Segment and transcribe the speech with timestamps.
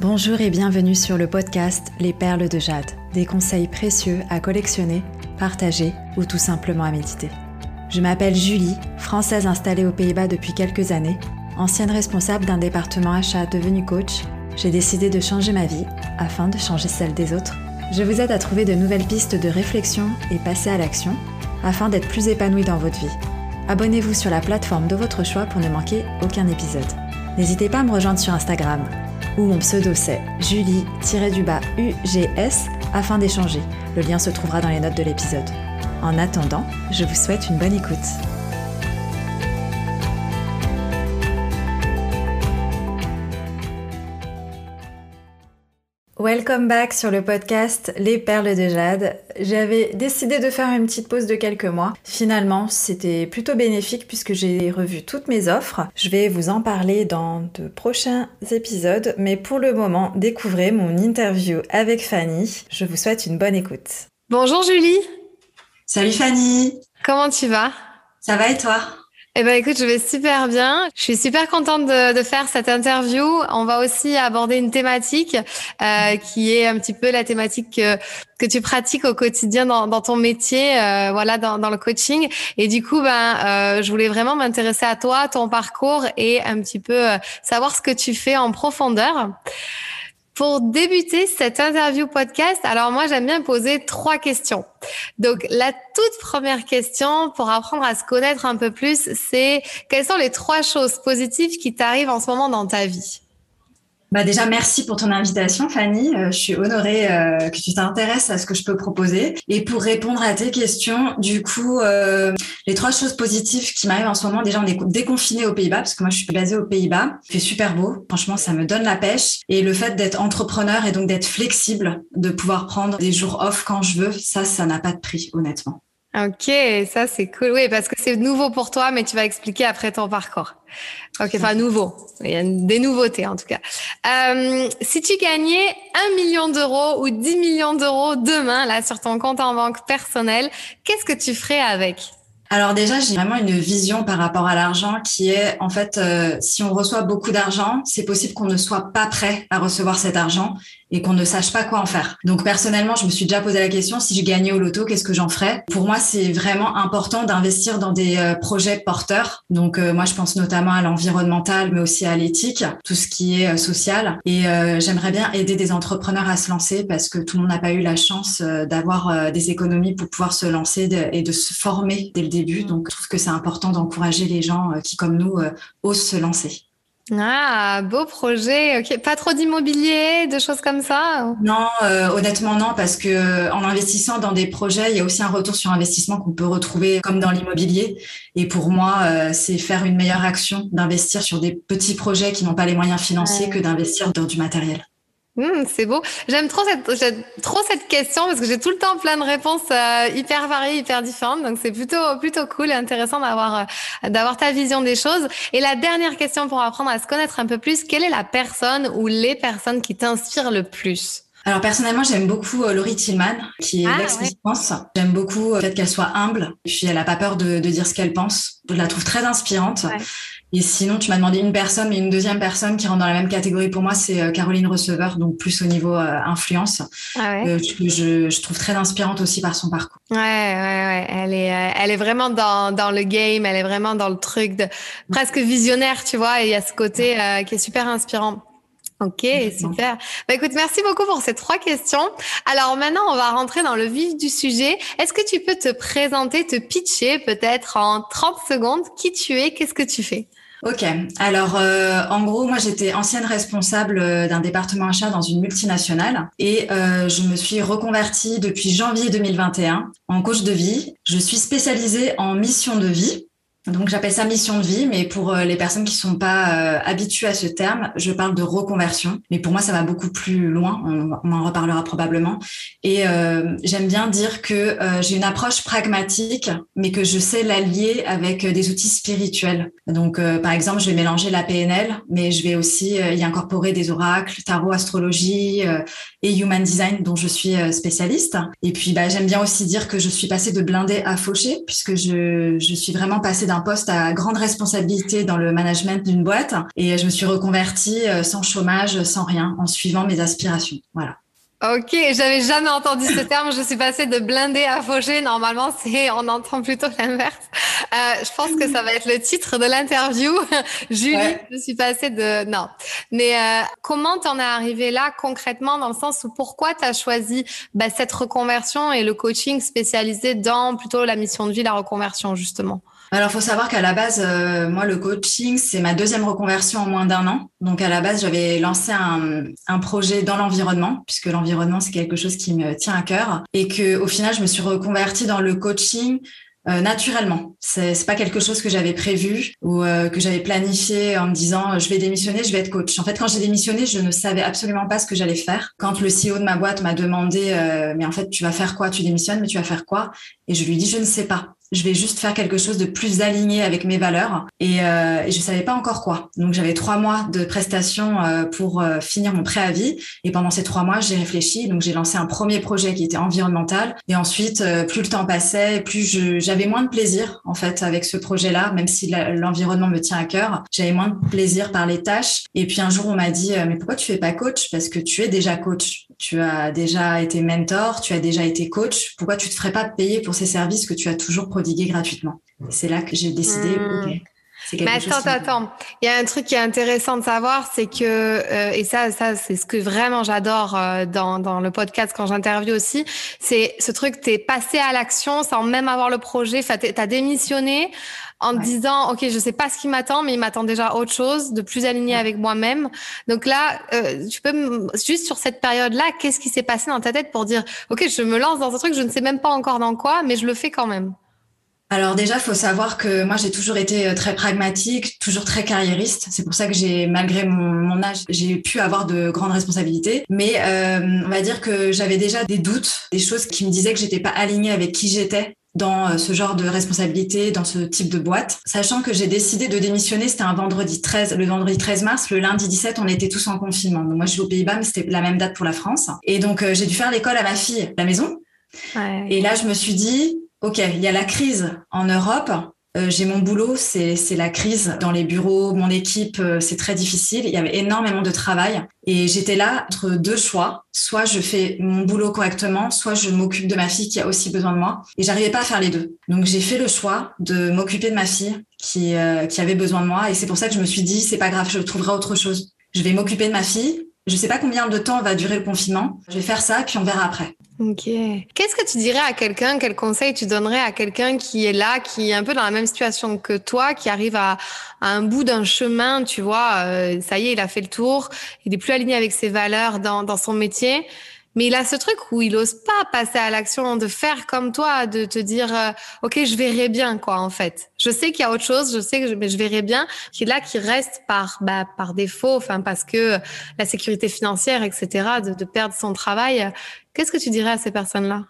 [0.00, 5.02] Bonjour et bienvenue sur le podcast Les perles de jade, des conseils précieux à collectionner,
[5.38, 7.28] partager ou tout simplement à méditer.
[7.90, 11.18] Je m'appelle Julie, française installée aux Pays-Bas depuis quelques années,
[11.58, 14.22] ancienne responsable d'un département achat devenu coach.
[14.56, 15.84] J'ai décidé de changer ma vie
[16.16, 17.58] afin de changer celle des autres.
[17.92, 21.14] Je vous aide à trouver de nouvelles pistes de réflexion et passer à l'action
[21.62, 23.16] afin d'être plus épanoui dans votre vie.
[23.68, 26.90] Abonnez-vous sur la plateforme de votre choix pour ne manquer aucun épisode.
[27.36, 28.80] N'hésitez pas à me rejoindre sur Instagram
[29.36, 30.86] où mon pseudo c'est Julie-UGS
[32.92, 33.60] afin d'échanger.
[33.96, 35.48] Le lien se trouvera dans les notes de l'épisode.
[36.02, 37.98] En attendant, je vous souhaite une bonne écoute.
[46.20, 49.18] Welcome back sur le podcast Les Perles de Jade.
[49.40, 51.94] J'avais décidé de faire une petite pause de quelques mois.
[52.04, 55.80] Finalement, c'était plutôt bénéfique puisque j'ai revu toutes mes offres.
[55.94, 60.98] Je vais vous en parler dans de prochains épisodes, mais pour le moment, découvrez mon
[60.98, 62.64] interview avec Fanny.
[62.68, 63.88] Je vous souhaite une bonne écoute.
[64.28, 65.00] Bonjour Julie.
[65.86, 66.74] Salut Fanny.
[67.02, 67.72] Comment tu vas?
[68.20, 68.78] Ça va et toi?
[69.36, 70.88] Eh ben écoute, je vais super bien.
[70.96, 73.24] Je suis super contente de, de, faire cette interview.
[73.50, 75.36] On va aussi aborder une thématique
[75.80, 77.96] euh, qui est un petit peu la thématique que,
[78.40, 82.28] que tu pratiques au quotidien dans, dans ton métier, euh, voilà, dans, dans, le coaching.
[82.56, 86.60] Et du coup, ben, euh, je voulais vraiment m'intéresser à toi, ton parcours et un
[86.60, 89.30] petit peu euh, savoir ce que tu fais en profondeur.
[90.34, 94.64] Pour débuter cette interview podcast, alors moi j'aime bien poser trois questions.
[95.18, 100.06] Donc la toute première question pour apprendre à se connaître un peu plus, c'est quelles
[100.06, 103.20] sont les trois choses positives qui t'arrivent en ce moment dans ta vie?
[104.12, 106.14] Bah déjà, merci pour ton invitation, Fanny.
[106.16, 109.36] Euh, je suis honorée euh, que tu t'intéresses à ce que je peux proposer.
[109.46, 112.34] Et pour répondre à tes questions, du coup, euh,
[112.66, 115.78] les trois choses positives qui m'arrivent en ce moment, déjà, on est déconfiné aux Pays-Bas,
[115.78, 117.18] parce que moi, je suis basée aux Pays-Bas.
[117.24, 118.04] Fait super beau.
[118.08, 119.40] Franchement, ça me donne la pêche.
[119.48, 123.62] Et le fait d'être entrepreneur et donc d'être flexible, de pouvoir prendre des jours off
[123.64, 125.84] quand je veux, ça, ça n'a pas de prix, honnêtement.
[126.12, 126.50] Ok,
[126.92, 127.52] ça c'est cool.
[127.52, 130.54] Oui, parce que c'est nouveau pour toi, mais tu vas expliquer après ton parcours.
[131.20, 131.94] Ok, enfin nouveau.
[132.20, 133.60] Il y a des nouveautés en tout cas.
[134.06, 139.18] Euh, si tu gagnais un million d'euros ou 10 millions d'euros demain, là, sur ton
[139.18, 140.50] compte en banque personnel,
[140.82, 142.10] qu'est-ce que tu ferais avec?
[142.52, 146.36] Alors déjà, j'ai vraiment une vision par rapport à l'argent qui est, en fait, euh,
[146.40, 150.16] si on reçoit beaucoup d'argent, c'est possible qu'on ne soit pas prêt à recevoir cet
[150.16, 150.56] argent
[150.90, 152.16] et qu'on ne sache pas quoi en faire.
[152.24, 155.04] Donc personnellement, je me suis déjà posé la question si je gagnais au loto, qu'est-ce
[155.04, 155.64] que j'en ferais?
[155.70, 159.44] Pour moi, c'est vraiment important d'investir dans des euh, projets porteurs.
[159.50, 163.42] Donc euh, moi, je pense notamment à l'environnemental, mais aussi à l'éthique, tout ce qui
[163.42, 164.18] est social.
[164.24, 164.42] Et
[164.78, 167.72] j'aimerais bien aider des entrepreneurs à se lancer parce que tout le monde n'a pas
[167.72, 172.22] eu la chance d'avoir des économies pour pouvoir se lancer et de se former dès
[172.22, 172.64] le début début.
[172.64, 175.50] Donc, je trouve que c'est important d'encourager les gens euh, qui, comme nous, euh,
[175.82, 176.69] osent se lancer.
[177.18, 178.78] Ah, beau projet.
[178.78, 183.64] Ok, pas trop d'immobilier, de choses comme ça Non, euh, honnêtement non, parce que en
[183.64, 187.00] investissant dans des projets, il y a aussi un retour sur investissement qu'on peut retrouver
[187.02, 187.96] comme dans l'immobilier.
[188.36, 192.54] Et pour moi, c'est faire une meilleure action d'investir sur des petits projets qui n'ont
[192.54, 194.84] pas les moyens financiers que d'investir dans du matériel.
[195.40, 196.02] Mmh, c'est beau.
[196.28, 199.62] J'aime trop cette, trop cette question parce que j'ai tout le temps plein de réponses
[199.70, 201.42] euh, hyper variées, hyper différentes.
[201.42, 205.28] Donc c'est plutôt, plutôt cool et intéressant d'avoir, euh, d'avoir ta vision des choses.
[205.54, 208.24] Et la dernière question pour apprendre à se connaître un peu plus, quelle est la
[208.24, 211.22] personne ou les personnes qui t'inspirent le plus?
[211.46, 214.74] Alors personnellement, j'aime beaucoup euh, Laurie Tillman, qui est ah, l'ex-pense.
[214.94, 217.86] J'aime beaucoup le fait qu'elle soit humble, puis elle a pas peur de, de dire
[217.86, 218.60] ce qu'elle pense.
[218.68, 219.84] Je la trouve très inspirante.
[219.84, 219.96] Ouais.
[220.52, 223.12] Et sinon, tu m'as demandé une personne, mais une deuxième personne qui rentre dans la
[223.12, 226.82] même catégorie pour moi, c'est euh, Caroline Receveur, donc plus au niveau euh, influence.
[227.16, 227.48] Ah ouais?
[227.50, 230.02] euh, je, je, trouve très inspirante aussi par son parcours.
[230.10, 231.06] Ouais, ouais, ouais.
[231.08, 234.16] Elle est, euh, elle est vraiment dans, dans le game, elle est vraiment dans le
[234.16, 234.64] truc de
[235.12, 236.42] presque visionnaire, tu vois.
[236.42, 238.42] Et il y a ce côté qui est super inspirant.
[239.00, 239.26] Ok,
[239.58, 239.96] super.
[240.28, 242.10] Bah, écoute, merci beaucoup pour ces trois questions.
[242.44, 244.78] Alors maintenant, on va rentrer dans le vif du sujet.
[244.98, 249.54] Est-ce que tu peux te présenter, te pitcher peut-être en 30 secondes qui tu es,
[249.54, 250.28] qu'est-ce que tu fais?
[250.62, 250.84] Ok,
[251.18, 256.28] alors euh, en gros, moi j'étais ancienne responsable euh, d'un département achat dans une multinationale
[256.38, 260.94] et euh, je me suis reconvertie depuis janvier 2021 en coach de vie.
[261.04, 263.29] Je suis spécialisée en mission de vie.
[263.66, 266.78] Donc j'appelle ça mission de vie, mais pour euh, les personnes qui sont pas euh,
[266.82, 269.20] habituées à ce terme, je parle de reconversion.
[269.30, 270.80] Mais pour moi, ça va beaucoup plus loin.
[270.86, 272.38] On, en reparlera probablement.
[272.82, 278.02] Et euh, j'aime bien dire que j'ai une approche pragmatique, mais que je sais l'allier
[278.06, 279.70] avec des outils spirituels.
[279.86, 283.90] Donc par exemple, je vais mélanger la PNL, mais je vais aussi y incorporer des
[283.90, 285.62] oracles, tarot, astrologie
[286.22, 288.38] et human design, dont je suis spécialiste.
[288.62, 291.58] Et puis bah, j'aime bien aussi dire que je suis passée de blindé à fauché,
[291.66, 296.02] puisque je, je suis vraiment passée d'un un poste à grande responsabilité dans le management
[296.02, 300.78] d'une boîte et je me suis reconvertie sans chômage, sans rien, en suivant mes aspirations.
[300.94, 301.16] Voilà.
[301.62, 303.52] Ok, j'avais jamais entendu ce terme.
[303.52, 305.20] Je suis passée de blindé à fauché.
[305.20, 307.36] Normalement, c'est on entend plutôt l'inverse.
[307.92, 310.32] Euh, je pense que ça va être le titre de l'interview.
[310.90, 312.68] Julie, je suis passée de non.
[313.12, 317.44] Mais euh, comment t'en es arrivé là concrètement dans le sens où pourquoi t'as choisi
[317.74, 322.34] bah, cette reconversion et le coaching spécialisé dans plutôt la mission de vie, la reconversion
[322.36, 322.80] justement?
[323.12, 326.86] Alors, faut savoir qu'à la base, euh, moi, le coaching, c'est ma deuxième reconversion en
[326.86, 327.50] moins d'un an.
[327.60, 332.36] Donc, à la base, j'avais lancé un, projet dans l'environnement, puisque l'environnement, c'est quelque chose
[332.36, 335.56] qui me tient à cœur, et que, au final, je me suis reconvertie dans le
[335.56, 336.20] coaching
[336.68, 337.56] euh, naturellement.
[337.58, 341.78] C'est, pas quelque chose que j'avais prévu ou euh, que j'avais planifié en me disant
[341.78, 342.96] je vais démissionner, je vais être coach.
[343.00, 345.72] En fait, quand j'ai démissionné, je ne savais absolument pas ce que j'allais faire.
[345.78, 347.56] Quand le CEO de ma boîte m'a demandé
[347.96, 348.90] mais en fait tu vas faire quoi?
[348.90, 350.12] Tu démissionnes, mais tu vas faire quoi
[350.48, 352.84] Et je lui dis je ne sais pas je vais juste faire quelque chose de
[352.84, 354.46] plus aligné avec mes valeurs.
[354.58, 356.30] Et, euh, et je savais pas encore quoi.
[356.36, 359.96] Donc j'avais trois mois de prestations euh, pour euh, finir mon préavis.
[360.24, 361.68] Et pendant ces trois mois j'ai réfléchi.
[361.68, 363.96] Donc j'ai lancé un premier projet qui était environnemental.
[364.08, 368.04] Et ensuite euh, plus le temps passait plus j'avais moins de plaisir en fait avec
[368.04, 370.64] ce projet-là même si l'environnement me tient à cœur.
[370.70, 372.44] J'avais moins de plaisir par les tâches.
[372.54, 374.70] Et puis un jour on m'a dit mais pourquoi tu fais pas coach?
[374.70, 378.68] Parce que tu es déjà coach tu as déjà été mentor tu as déjà été
[378.68, 382.40] coach pourquoi tu te ferais pas payer pour ces services que tu as toujours gratuitement?
[382.68, 384.20] C'est là que j'ai décidé, hmm.
[384.72, 385.72] Mais attends, attends.
[386.00, 389.10] Il y a un truc qui est intéressant de savoir, c'est que euh, et ça,
[389.10, 393.04] ça c'est ce que vraiment j'adore euh, dans, dans le podcast quand j'interviewe aussi,
[393.40, 396.58] c'est ce truc t'es passé à l'action sans même avoir le projet.
[396.58, 397.90] Enfin, t'as démissionné
[398.40, 401.52] en disant ok je sais pas ce qui m'attend mais il m'attend déjà autre chose
[401.52, 402.88] de plus aligné avec moi-même.
[403.28, 407.00] Donc là euh, tu peux juste sur cette période là qu'est-ce qui s'est passé dans
[407.00, 409.40] ta tête pour dire ok je me lance dans un truc je ne sais même
[409.40, 411.14] pas encore dans quoi mais je le fais quand même?
[411.92, 416.28] Alors déjà, faut savoir que moi, j'ai toujours été euh, très pragmatique, toujours très carriériste.
[416.30, 420.24] C'est pour ça que j'ai, malgré mon, âge, j'ai pu avoir de grandes responsabilités.
[420.30, 423.92] Mais euh, on va dire que j'avais déjà des doutes, des choses qui me disaient
[423.92, 427.78] que j'étais pas alignée avec qui j'étais dans euh, ce genre de responsabilité, dans ce
[427.78, 428.60] type de boîte.
[428.64, 432.38] Sachant que j'ai décidé de démissionner, c'était un vendredi 13, le vendredi 13 mars, le
[432.40, 434.04] lundi 17, on était tous en confinement.
[434.04, 436.10] Donc moi, je suis aux Pays-Bas, mais c'était la même date pour la France.
[436.24, 438.38] Et donc, j'ai dû faire l'école à ma fille à la maison.
[438.96, 439.26] Ouais.
[439.30, 442.50] Et là, je me suis dit, OK, il y a la crise en Europe.
[442.96, 446.96] Euh, j'ai mon boulot, c'est la crise dans les bureaux, mon équipe, euh, c'est très
[446.96, 447.42] difficile.
[447.44, 450.84] Il y avait énormément de travail et j'étais là entre deux choix.
[450.90, 454.50] Soit je fais mon boulot correctement, soit je m'occupe de ma fille qui a aussi
[454.50, 455.02] besoin de moi.
[455.18, 456.16] Et j'arrivais pas à faire les deux.
[456.26, 460.00] Donc j'ai fait le choix de m'occuper de ma fille qui, euh, qui avait besoin
[460.00, 461.78] de moi et c'est pour ça que je me suis dit c'est pas grave, je
[461.78, 462.72] trouverai autre chose.
[462.92, 464.08] Je vais m'occuper de ma fille.
[464.26, 466.20] Je sais pas combien de temps va durer le confinement.
[466.28, 467.56] Je vais faire ça puis on verra après.
[467.80, 468.04] Ok.
[468.04, 471.98] Qu'est-ce que tu dirais à quelqu'un, quel conseil tu donnerais à quelqu'un qui est là,
[471.98, 474.58] qui est un peu dans la même situation que toi, qui arrive à,
[475.00, 478.28] un bout d'un chemin, tu vois, euh, ça y est, il a fait le tour,
[478.66, 481.06] il est plus aligné avec ses valeurs dans, dans son métier?
[481.56, 484.72] Mais il a ce truc où il ose pas passer à l'action, de faire comme
[484.72, 485.90] toi, de te dire, euh,
[486.22, 487.90] ok, je verrai bien quoi en fait.
[487.98, 490.06] Je sais qu'il y a autre chose, je sais que je, mais je verrai bien.
[490.32, 493.38] Qui là, qui reste par bah, par défaut, enfin parce que
[493.78, 495.08] la sécurité financière, etc.,
[495.44, 496.72] de, de perdre son travail.
[497.14, 498.44] Qu'est-ce que tu dirais à ces personnes-là?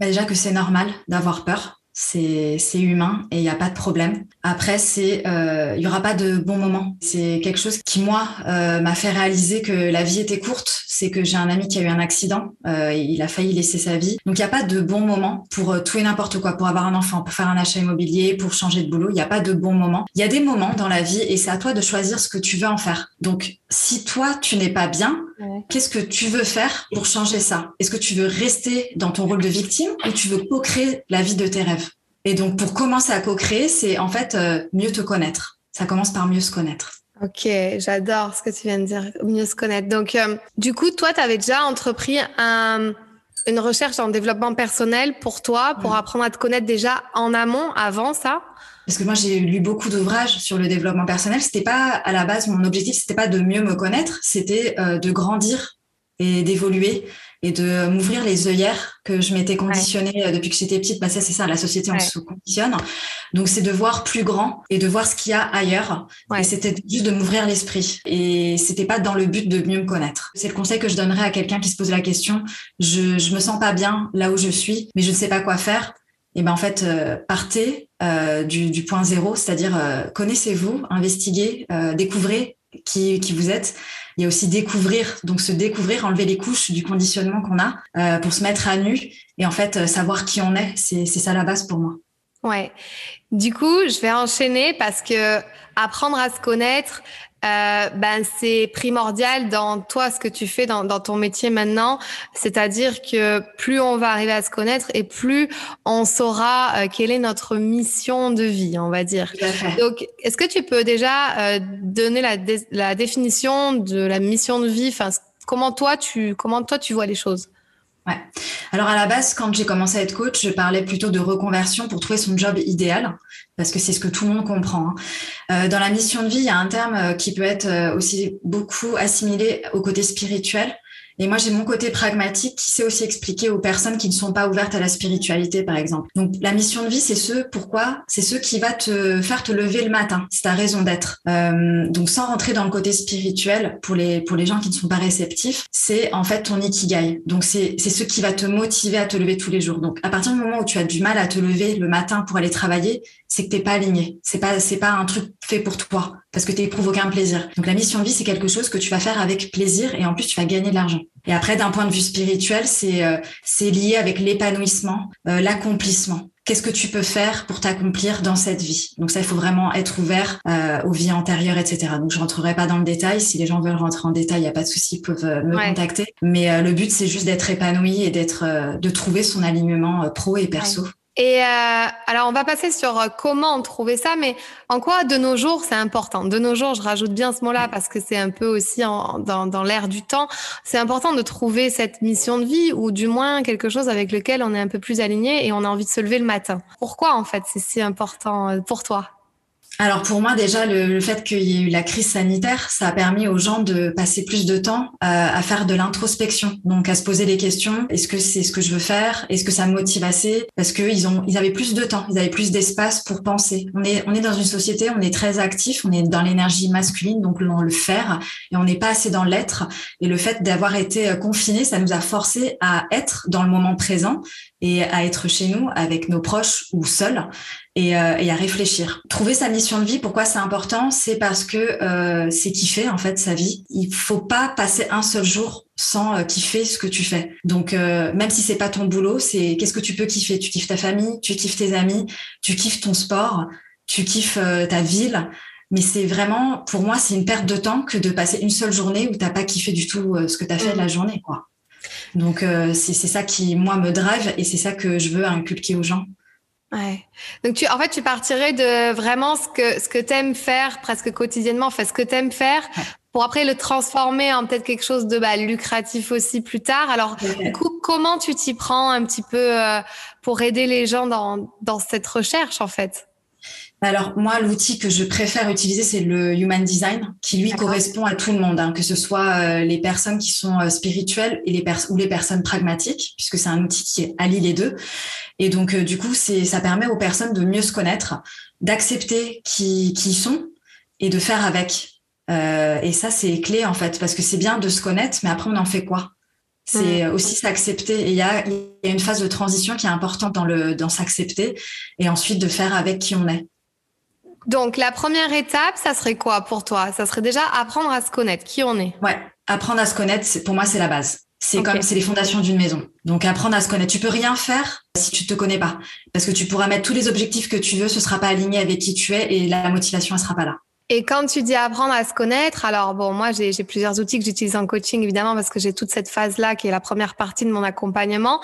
[0.00, 3.74] Bah, Déjà que c'est normal d'avoir peur c'est humain et il n'y a pas de
[3.74, 4.24] problème.
[4.42, 6.96] Après, c'est euh, il y aura pas de bon moment.
[7.00, 10.82] C'est quelque chose qui moi euh, m'a fait réaliser que la vie était courte.
[10.86, 13.78] C'est que j'ai un ami qui a eu un accident, euh, il a failli laisser
[13.78, 14.16] sa vie.
[14.26, 16.68] Donc il n'y a pas de bon moment pour euh, tout et n'importe quoi, pour
[16.68, 19.08] avoir un enfant, pour faire un achat immobilier, pour changer de boulot.
[19.10, 20.04] Il n'y a pas de bon moment.
[20.14, 22.28] Il y a des moments dans la vie et c'est à toi de choisir ce
[22.28, 23.08] que tu veux en faire.
[23.20, 25.20] Donc si toi tu n'es pas bien,
[25.68, 27.72] qu'est-ce que tu veux faire pour changer ça?
[27.80, 31.22] Est-ce que tu veux rester dans ton rôle de victime ou tu veux co-créer la
[31.22, 31.83] vie de tes rêves?
[32.24, 35.60] Et donc pour commencer à co-créer, c'est en fait euh, mieux te connaître.
[35.72, 36.92] Ça commence par mieux se connaître.
[37.22, 39.88] Ok, j'adore ce que tu viens de dire, mieux se connaître.
[39.88, 42.92] Donc, euh, du coup, toi, tu avais déjà entrepris un,
[43.46, 47.70] une recherche en développement personnel pour toi, pour apprendre à te connaître déjà en amont,
[47.76, 48.42] avant ça?
[48.86, 51.40] Parce que moi j'ai lu beaucoup d'ouvrages sur le développement personnel.
[51.40, 54.98] C'était pas à la base mon objectif, c'était pas de mieux me connaître, c'était euh,
[54.98, 55.76] de grandir
[56.18, 57.06] et d'évoluer
[57.44, 60.98] et de m'ouvrir les œillères que je m'étais conditionnée euh, depuis que j'étais petite.
[60.98, 62.74] Bah ça c'est ça, la société on se conditionne.
[63.34, 66.08] Donc c'est de voir plus grand et de voir ce qu'il y a ailleurs.
[66.38, 68.00] Et c'était juste de m'ouvrir l'esprit.
[68.06, 70.32] Et c'était pas dans le but de mieux me connaître.
[70.34, 72.42] C'est le conseil que je donnerais à quelqu'un qui se pose la question.
[72.80, 75.40] Je je me sens pas bien là où je suis, mais je ne sais pas
[75.40, 75.92] quoi faire
[76.34, 81.66] et ben en fait euh, partez euh, du, du, point zéro, c'est-à-dire euh, connaissez-vous, investiguez,
[81.94, 83.74] découvrez qui, vous êtes.
[84.16, 88.18] Il y a aussi découvrir, donc se découvrir, enlever les couches du conditionnement qu'on a
[88.20, 88.98] pour se mettre à nu
[89.38, 90.76] et en fait savoir qui on est.
[90.76, 91.94] C'est ça la base pour moi.
[92.44, 92.70] Ouais.
[93.32, 95.40] Du coup, je vais enchaîner parce que
[95.76, 97.02] apprendre à se connaître,
[97.44, 101.98] euh, ben c'est primordial dans toi ce que tu fais dans, dans ton métier maintenant.
[102.34, 105.48] C'est-à-dire que plus on va arriver à se connaître et plus
[105.84, 109.32] on saura euh, quelle est notre mission de vie, on va dire.
[109.78, 112.36] Donc, est-ce que tu peux déjà euh, donner la,
[112.70, 114.88] la définition de la mission de vie?
[114.88, 115.10] Enfin,
[115.46, 117.48] comment toi tu comment toi tu vois les choses?
[118.06, 118.16] Ouais.
[118.72, 121.88] Alors à la base, quand j'ai commencé à être coach, je parlais plutôt de reconversion
[121.88, 123.16] pour trouver son job idéal,
[123.56, 124.88] parce que c'est ce que tout le monde comprend.
[124.88, 124.94] Hein.
[125.52, 127.66] Euh, dans la mission de vie, il y a un terme euh, qui peut être
[127.66, 130.76] euh, aussi beaucoup assimilé au côté spirituel.
[131.18, 134.32] Et moi, j'ai mon côté pragmatique qui sait aussi expliquer aux personnes qui ne sont
[134.32, 136.08] pas ouvertes à la spiritualité, par exemple.
[136.16, 139.52] Donc, la mission de vie, c'est ce pourquoi, c'est ce qui va te faire te
[139.52, 140.26] lever le matin.
[140.30, 141.20] C'est ta raison d'être.
[141.28, 144.74] Euh, donc, sans rentrer dans le côté spirituel, pour les pour les gens qui ne
[144.74, 147.22] sont pas réceptifs, c'est en fait ton ikigai.
[147.26, 149.78] Donc, c'est c'est ce qui va te motiver à te lever tous les jours.
[149.78, 152.22] Donc, à partir du moment où tu as du mal à te lever le matin
[152.22, 153.02] pour aller travailler,
[153.34, 154.20] c'est que t'es pas aligné.
[154.22, 157.48] C'est pas c'est pas un truc fait pour toi parce que tu éprouves aucun plaisir.
[157.56, 160.06] Donc, la mission de vie, c'est quelque chose que tu vas faire avec plaisir et
[160.06, 161.00] en plus, tu vas gagner de l'argent.
[161.26, 166.30] Et après, d'un point de vue spirituel, c'est euh, c'est lié avec l'épanouissement, euh, l'accomplissement.
[166.44, 168.90] Qu'est-ce que tu peux faire pour t'accomplir dans cette vie?
[168.98, 171.94] Donc ça, il faut vraiment être ouvert euh, aux vies antérieures, etc.
[171.98, 173.20] Donc je rentrerai pas dans le détail.
[173.20, 175.24] Si les gens veulent rentrer en détail, il n'y a pas de souci, ils peuvent
[175.24, 176.14] me contacter.
[176.22, 180.46] Mais le but, c'est juste d'être épanoui et d'être, de trouver son alignement pro et
[180.46, 180.86] perso.
[181.16, 184.34] Et euh, alors, on va passer sur euh, comment trouver ça, mais
[184.68, 186.24] en quoi de nos jours c'est important?
[186.24, 189.20] De nos jours, je rajoute bien ce mot-là parce que c'est un peu aussi en,
[189.20, 190.26] dans, dans l'air du temps.
[190.64, 194.42] C'est important de trouver cette mission de vie ou du moins quelque chose avec lequel
[194.42, 196.62] on est un peu plus aligné et on a envie de se lever le matin.
[196.80, 199.13] Pourquoi en fait c'est si important euh, pour toi?
[199.78, 202.92] Alors pour moi déjà le, fait qu'il y ait eu la crise sanitaire, ça a
[202.92, 206.94] permis aux gens de passer plus de temps euh, à faire de l'introspection, donc à
[206.94, 207.86] se poser des questions.
[207.88, 209.26] Est-ce que c'est ce que je veux faire?
[209.28, 210.46] Est-ce que ça me motive assez?
[210.56, 213.66] Parce que ils ont, ils avaient plus de temps, ils avaient plus d'espace pour penser.
[213.74, 216.68] On est, on est dans une société, on est très actif, on est dans l'énergie
[216.68, 218.20] masculine, donc dans le faire,
[218.52, 219.68] et on n'est pas assez dans l'être.
[220.00, 223.50] Et le fait d'avoir été euh, confiné, ça nous a forcé à être dans le
[223.50, 224.22] moment présent
[224.64, 227.28] et à être chez nous avec nos proches ou seuls
[227.76, 229.02] et, euh, et, à réfléchir.
[229.10, 230.90] Trouver sa mission de vie, pourquoi c'est important?
[230.90, 233.66] C'est parce que euh, c'est kiffer en fait sa vie.
[233.68, 237.34] Il faut pas passer un seul jour sans euh, kiffer ce que tu fais.
[237.44, 240.38] Donc euh, même si c'est pas ton boulot, c'est qu'est-ce que tu peux kiffer?
[240.38, 242.06] Tu kiffes ta famille, tu kiffes tes amis,
[242.40, 243.44] tu kiffes ton sport,
[243.86, 245.28] tu kiffes euh, ta ville.
[245.70, 248.72] Mais c'est vraiment, pour moi, c'est une perte de temps que de passer une seule
[248.72, 250.88] journée où t'as pas kiffé du tout ce que tu as fait de la mmh.
[250.88, 251.48] journée, quoi.
[252.14, 252.44] Donc
[252.74, 256.04] c'est ça qui moi me drive et c'est ça que je veux inculquer aux gens.
[256.72, 257.04] Ouais.
[257.44, 261.12] Donc tu, en fait, tu partirais de vraiment ce que ce que t'aimes faire presque
[261.12, 262.62] quotidiennement, enfin ce que t'aimes faire,
[263.12, 266.90] pour après le transformer en peut-être quelque chose de bah, lucratif aussi plus tard.
[266.90, 269.80] Alors du coup, comment tu t'y prends un petit peu euh,
[270.20, 273.06] pour aider les gens dans dans cette recherche en fait?
[273.86, 278.14] Alors moi, l'outil que je préfère utiliser, c'est le Human Design, qui lui correspond à
[278.14, 281.52] tout le monde, hein, que ce soit euh, les personnes qui sont euh, spirituelles et
[281.52, 284.76] les ou les personnes pragmatiques, puisque c'est un outil qui allie les deux.
[285.38, 288.22] Et donc euh, du coup, c'est ça permet aux personnes de mieux se connaître,
[288.60, 290.46] d'accepter qui qui ils sont
[291.00, 292.00] et de faire avec.
[292.28, 295.50] et ça, c'est clé en fait, parce que c'est bien de se connaître, mais après,
[295.50, 296.12] on en fait quoi?
[296.66, 298.02] C'est aussi s'accepter.
[298.02, 300.74] Et il y a, y a une phase de transition qui est importante dans le
[300.74, 301.60] dans s'accepter
[301.98, 303.46] et ensuite de faire avec qui on est.
[304.46, 306.92] Donc la première étape, ça serait quoi pour toi?
[306.92, 308.94] Ça serait déjà apprendre à se connaître, qui on est?
[309.02, 311.20] Ouais, apprendre à se connaître, pour moi c'est la base.
[311.40, 312.88] C'est comme c'est les fondations d'une maison.
[313.04, 313.92] Donc apprendre à se connaître.
[313.92, 315.78] Tu peux rien faire si tu te connais pas,
[316.12, 318.58] parce que tu pourras mettre tous les objectifs que tu veux, ce sera pas aligné
[318.58, 320.56] avec qui tu es et la motivation elle sera pas là.
[320.90, 324.24] Et quand tu dis apprendre à se connaître, alors bon, moi j'ai plusieurs outils que
[324.24, 327.14] j'utilise en coaching évidemment parce que j'ai toute cette phase là qui est la première
[327.14, 328.42] partie de mon accompagnement.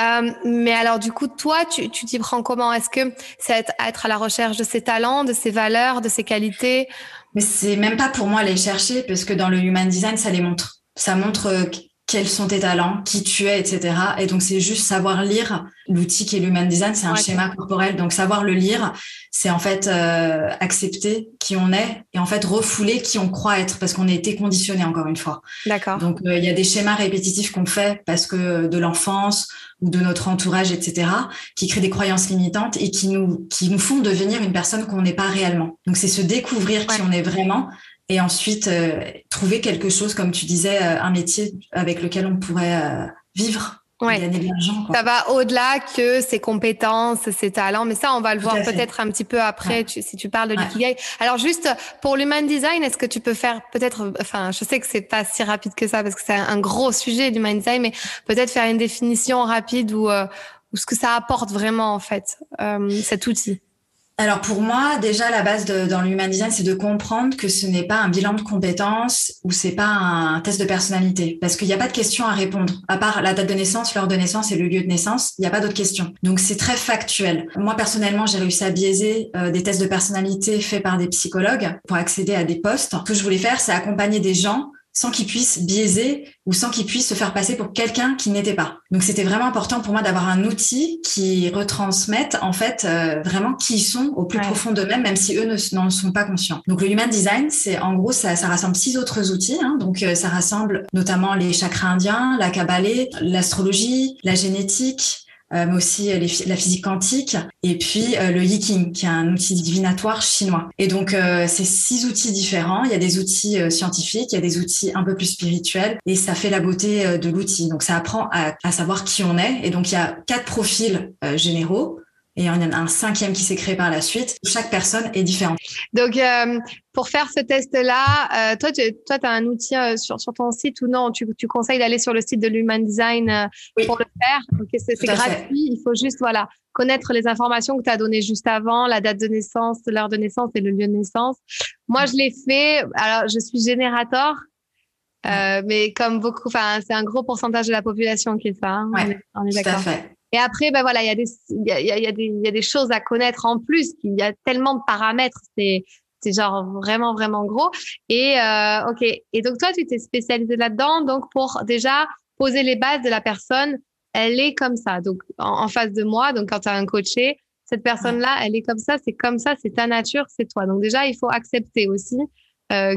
[0.00, 2.72] Euh, mais alors du coup, toi, tu t'y prends comment?
[2.72, 6.08] Est-ce que c'est être, être à la recherche de ses talents, de ses valeurs, de
[6.08, 6.88] ses qualités?
[7.34, 10.30] Mais c'est même pas pour moi aller chercher parce que dans le human design, ça
[10.30, 10.78] les montre.
[10.96, 11.64] Ça montre euh,
[12.06, 13.94] quels sont tes talents, qui tu es, etc.
[14.18, 15.64] Et donc, c'est juste savoir lire.
[15.88, 17.96] L'outil qui est l'human design, c'est un schéma corporel.
[17.96, 18.92] Donc, savoir le lire,
[19.30, 23.58] c'est en fait euh, accepter qui on est et en fait refouler qui on croit
[23.58, 25.42] être parce qu'on a été conditionné encore une fois.
[25.66, 25.98] D'accord.
[25.98, 29.48] Donc, euh, il y a des schémas répétitifs qu'on fait parce que de l'enfance
[29.80, 31.08] ou de notre entourage, etc.,
[31.56, 35.02] qui créent des croyances limitantes et qui nous qui nous font devenir une personne qu'on
[35.02, 35.78] n'est pas réellement.
[35.86, 37.68] Donc, c'est se découvrir qui on est vraiment
[38.12, 39.00] et ensuite euh,
[39.30, 43.78] trouver quelque chose, comme tu disais, euh, un métier avec lequel on pourrait euh, vivre.
[44.02, 44.18] Ouais.
[44.18, 48.34] Gagner de l'argent, Ça va au-delà que ses compétences, ses talents, mais ça, on va
[48.34, 50.96] le voir peut-être un petit peu après si tu parles de l'ikigai.
[51.20, 51.68] Alors juste
[52.00, 55.24] pour l'human design, est-ce que tu peux faire peut-être, enfin, je sais que c'est pas
[55.24, 57.92] si rapide que ça parce que c'est un gros sujet l'human design, mais
[58.26, 62.38] peut-être faire une définition rapide ou ou ce que ça apporte vraiment en fait
[63.04, 63.60] cet outil
[64.18, 67.66] alors pour moi, déjà la base de, dans l'human design, c'est de comprendre que ce
[67.66, 71.66] n'est pas un bilan de compétences ou c'est pas un test de personnalité, parce qu'il
[71.66, 72.74] n'y a pas de questions à répondre.
[72.88, 75.42] À part la date de naissance, l'heure de naissance et le lieu de naissance, il
[75.42, 76.12] n'y a pas d'autres questions.
[76.22, 77.48] Donc c'est très factuel.
[77.56, 81.78] Moi personnellement, j'ai réussi à biaiser euh, des tests de personnalité faits par des psychologues
[81.88, 82.94] pour accéder à des postes.
[82.96, 86.70] Ce que je voulais faire, c'est accompagner des gens sans qu'ils puissent biaiser ou sans
[86.70, 88.78] qu'ils puissent se faire passer pour quelqu'un qui n'était pas.
[88.90, 93.54] Donc c'était vraiment important pour moi d'avoir un outil qui retransmette en fait euh, vraiment
[93.54, 96.60] qui ils sont au plus profond d'eux-mêmes, même si eux n'en sont pas conscients.
[96.68, 99.58] Donc le Human Design, c'est en gros ça, ça rassemble six autres outils.
[99.62, 99.76] Hein.
[99.78, 106.12] donc euh, ça rassemble notamment les chakras indiens, la Kabbalah, l'astrologie, la génétique, mais aussi
[106.12, 110.68] euh, la physique quantique, et puis euh, le Yiking, qui est un outil divinatoire chinois.
[110.78, 111.10] Et donc,
[111.46, 112.84] c'est six outils différents.
[112.84, 115.98] Il y a des outils scientifiques, il y a des outils un peu plus spirituels,
[116.06, 117.68] et ça fait la beauté de l'outil.
[117.68, 119.60] Donc, ça apprend à, à, savoir qui on est.
[119.62, 122.00] Et donc, il y a quatre profils généraux
[122.34, 124.38] et il y en a un cinquième qui s'est créé par la suite.
[124.44, 125.58] Chaque personne est différente.
[125.92, 126.58] Donc, euh,
[126.94, 130.50] pour faire ce test-là, euh, toi, tu toi, as un outil euh, sur, sur ton
[130.50, 131.10] site ou non?
[131.10, 133.50] Tu, tu conseilles d'aller sur le site de l'Human Design
[133.86, 134.40] pour le faire?
[134.62, 135.68] Okay, C'est gratuit.
[135.72, 139.20] Il faut juste voilà connaître les informations que tu as données juste avant, la date
[139.20, 141.36] de naissance, l'heure de naissance et le lieu de naissance.
[141.86, 142.82] Moi, je l'ai fait.
[142.94, 144.36] Alors, je suis générateur.
[145.24, 148.70] Mais comme beaucoup, enfin, c'est un gros pourcentage de la population qui est ça.
[148.70, 149.82] Hein, ouais, on est, est d'accord.
[150.32, 152.50] Et après, ben voilà, il y a des, il y a, y, a y a
[152.50, 153.92] des choses à connaître en plus.
[154.02, 155.40] Il y a tellement de paramètres.
[155.56, 155.84] C'est,
[156.22, 157.70] c'est genre vraiment, vraiment gros.
[158.08, 159.02] Et, euh, ok.
[159.32, 161.02] Et donc, toi, tu t'es spécialisé là-dedans.
[161.02, 162.06] Donc, pour déjà
[162.38, 163.78] poser les bases de la personne,
[164.12, 165.00] elle est comme ça.
[165.00, 168.62] Donc, en, face de moi, donc quand tu as un coaché, cette personne-là, elle est
[168.62, 170.66] comme ça, c'est comme ça, c'est ta nature, c'est toi.
[170.66, 172.18] Donc, déjà, il faut accepter aussi
[172.72, 172.94] euh,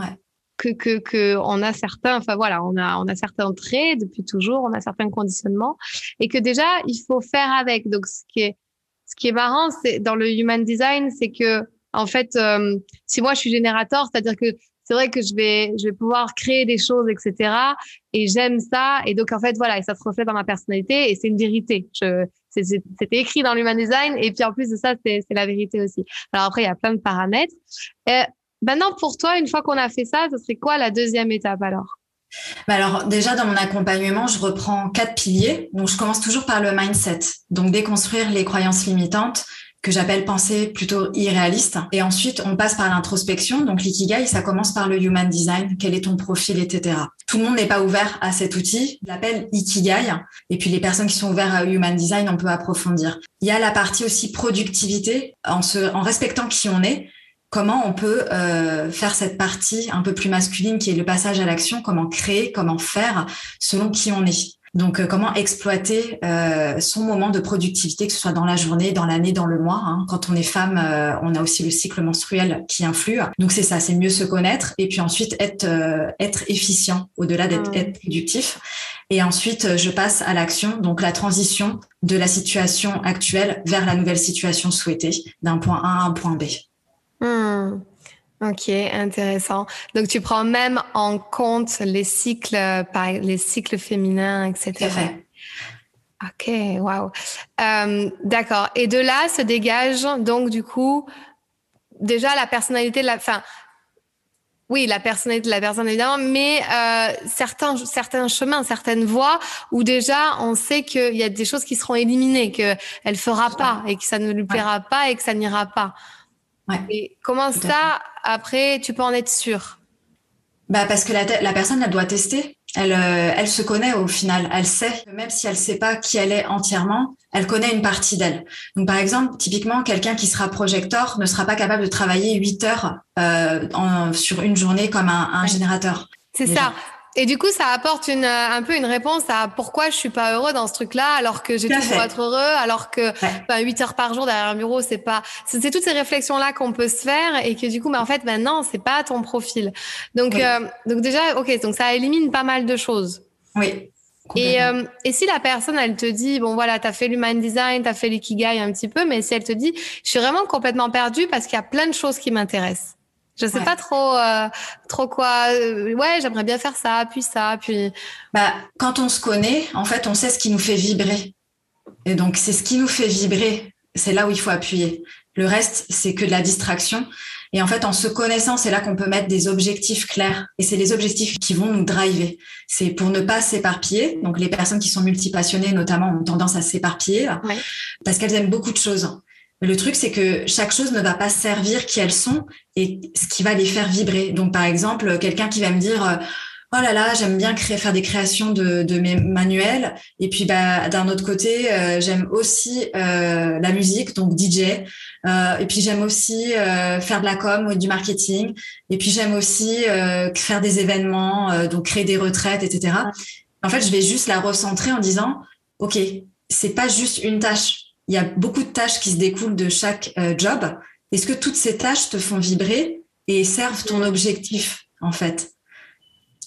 [0.58, 4.24] que, que, que on a certains, enfin voilà, on a, on a certains traits depuis
[4.24, 5.78] toujours, on a certains conditionnements
[6.20, 7.90] et que déjà il faut faire avec.
[7.90, 8.58] Donc ce qui est,
[9.06, 11.62] ce qui est marrant, c'est dans le human design, c'est que
[11.94, 14.48] en fait, euh, si moi je suis générateur, c'est-à-dire que
[14.84, 17.52] c'est vrai que je vais, je vais pouvoir créer des choses, etc.
[18.14, 19.02] Et j'aime ça.
[19.06, 21.38] Et donc en fait voilà, et ça se reflète dans ma personnalité et c'est une
[21.38, 21.90] vérité.
[22.00, 25.82] Je, c'était écrit dans l'human design et puis en plus de ça, c'est la vérité
[25.82, 26.06] aussi.
[26.32, 27.54] Alors après, il y a plein de paramètres.
[28.10, 28.24] Euh,
[28.62, 31.62] Maintenant, pour toi, une fois qu'on a fait ça, ce serait quoi la deuxième étape
[31.62, 31.98] alors?
[32.68, 35.70] Bah alors déjà dans mon accompagnement, je reprends quatre piliers.
[35.74, 39.46] Donc je commence toujours par le mindset, donc déconstruire les croyances limitantes
[39.86, 41.78] que j'appelle pensée plutôt irréaliste.
[41.91, 43.62] Et ensuite, on passe par l'introspection.
[43.62, 45.78] Donc l'ikigai, ça commence par le human design.
[45.78, 46.96] Quel est ton profil, etc.
[47.28, 48.98] Tout le monde n'est pas ouvert à cet outil.
[49.04, 50.12] Je l'appelle ikigai.
[50.50, 53.20] Et puis les personnes qui sont ouvertes à human design, on peut approfondir.
[53.41, 57.12] Il y a la partie aussi productivité en se, en respectant qui on est
[57.56, 61.39] comment on peut euh, faire cette partie un peu plus masculine qui est le passage
[61.39, 63.28] à l'action, comment créer, comment faire
[63.62, 64.56] selon qui on est.
[64.74, 68.91] Donc, euh, comment exploiter euh, son moment de productivité, que ce soit dans la journée,
[68.91, 69.82] dans l'année, dans le mois.
[69.86, 70.06] Hein.
[70.10, 70.76] Quand on est femme,
[71.24, 73.22] on a aussi le cycle menstruel qui influe.
[73.39, 75.65] Donc, c'est ça, c'est mieux se connaître et puis ensuite être
[76.20, 77.94] être efficient au-delà d'être mmh.
[77.94, 78.60] productif.
[79.10, 83.96] Et ensuite, je passe à l'action, donc la transition de la situation actuelle vers la
[83.96, 86.44] nouvelle situation souhaitée, d'un point A à un point B.
[87.26, 87.82] Hmm.
[88.42, 89.66] Ok, intéressant.
[89.96, 92.58] Donc tu prends même en compte les cycles,
[93.22, 94.90] les cycles féminins, etc.
[96.24, 97.12] Ok, waouh.
[97.62, 98.70] Euh, d'accord.
[98.76, 101.08] Et de là se dégage donc du coup
[102.00, 103.42] déjà la personnalité de la, fin,
[104.70, 109.40] oui, la personnalité de la personne évidemment, mais euh, certains certains chemins, certaines voies
[109.72, 113.50] où déjà on sait qu'il y a des choses qui seront éliminées, que elle fera
[113.52, 115.94] pas et que ça ne lui plaira pas et que ça n'ira pas.
[116.67, 116.80] Ouais.
[116.89, 119.78] Et comment ça, après, tu peux en être sûr
[120.67, 122.58] bah parce que la, la personne, elle doit tester.
[122.75, 124.49] Elle, euh, elle se connaît au final.
[124.51, 128.17] Elle sait, même si elle sait pas qui elle est entièrement, elle connaît une partie
[128.17, 128.45] d'elle.
[128.75, 132.63] Donc, par exemple, typiquement, quelqu'un qui sera projecteur ne sera pas capable de travailler 8
[132.63, 136.10] heures euh, en, sur une journée comme un, un générateur.
[136.34, 136.73] C'est ça.
[137.17, 140.34] Et du coup, ça apporte une, un peu une réponse à pourquoi je suis pas
[140.34, 143.13] heureux dans ce truc-là, alors que j'ai tout pour être heureux, alors que
[143.47, 145.23] ben, 8 heures par jour derrière un bureau, c'est pas.
[145.45, 148.06] C'est toutes ces réflexions-là qu'on peut se faire et que du coup, mais ben, en
[148.06, 149.71] fait, maintenant, c'est pas ton profil.
[150.13, 153.23] Donc, euh, donc déjà, ok, donc ça élimine pas mal de choses.
[153.56, 153.91] Oui.
[154.36, 157.39] Et, euh, et si la personne, elle te dit, bon voilà, tu as fait l'human
[157.39, 159.73] design, tu as fait l'ikigai un petit peu, mais si elle te dit,
[160.04, 162.94] je suis vraiment complètement perdue parce qu'il y a plein de choses qui m'intéressent.
[163.39, 164.48] Je sais pas trop, euh,
[164.88, 165.48] trop quoi.
[165.52, 167.91] Euh, ouais, j'aimerais bien faire ça, puis ça, puis.
[168.34, 171.36] Bah, quand on se connaît, en fait, on sait ce qui nous fait vibrer.
[172.06, 173.74] Et donc, c'est ce qui nous fait vibrer.
[173.93, 175.04] C'est là où il faut appuyer.
[175.36, 177.06] Le reste, c'est que de la distraction.
[177.52, 180.48] Et en fait, en se connaissant, c'est là qu'on peut mettre des objectifs clairs.
[180.58, 182.38] Et c'est les objectifs qui vont nous driver.
[182.67, 184.19] C'est pour ne pas s'éparpiller.
[184.24, 187.30] Donc, les personnes qui sont multipassionnées, notamment, ont tendance à s'éparpiller
[188.06, 189.21] parce qu'elles aiment beaucoup de choses.
[189.62, 193.28] Le truc, c'est que chaque chose ne va pas servir qui elles sont et ce
[193.28, 194.32] qui va les faire vibrer.
[194.32, 196.15] Donc, par exemple, quelqu'un qui va me dire, euh,
[196.74, 199.96] oh là là, j'aime bien faire des créations de, mes manuels.
[200.20, 204.84] Et puis, bah, d'un autre côté, euh, j'aime aussi euh, la musique, donc DJ.
[205.60, 206.52] Et puis, j'aime aussi
[207.02, 208.54] faire de la com ou du marketing.
[208.89, 209.78] Et puis, j'aime aussi
[210.36, 212.94] faire des événements, donc créer des retraites, etc.
[213.63, 215.38] En fait, je vais juste la recentrer en disant,
[215.80, 215.98] OK,
[216.50, 219.70] c'est pas juste une tâche il y a beaucoup de tâches qui se découlent de
[219.70, 220.78] chaque euh, job.
[221.12, 225.52] Est-ce que toutes ces tâches te font vibrer et servent ton objectif, en fait?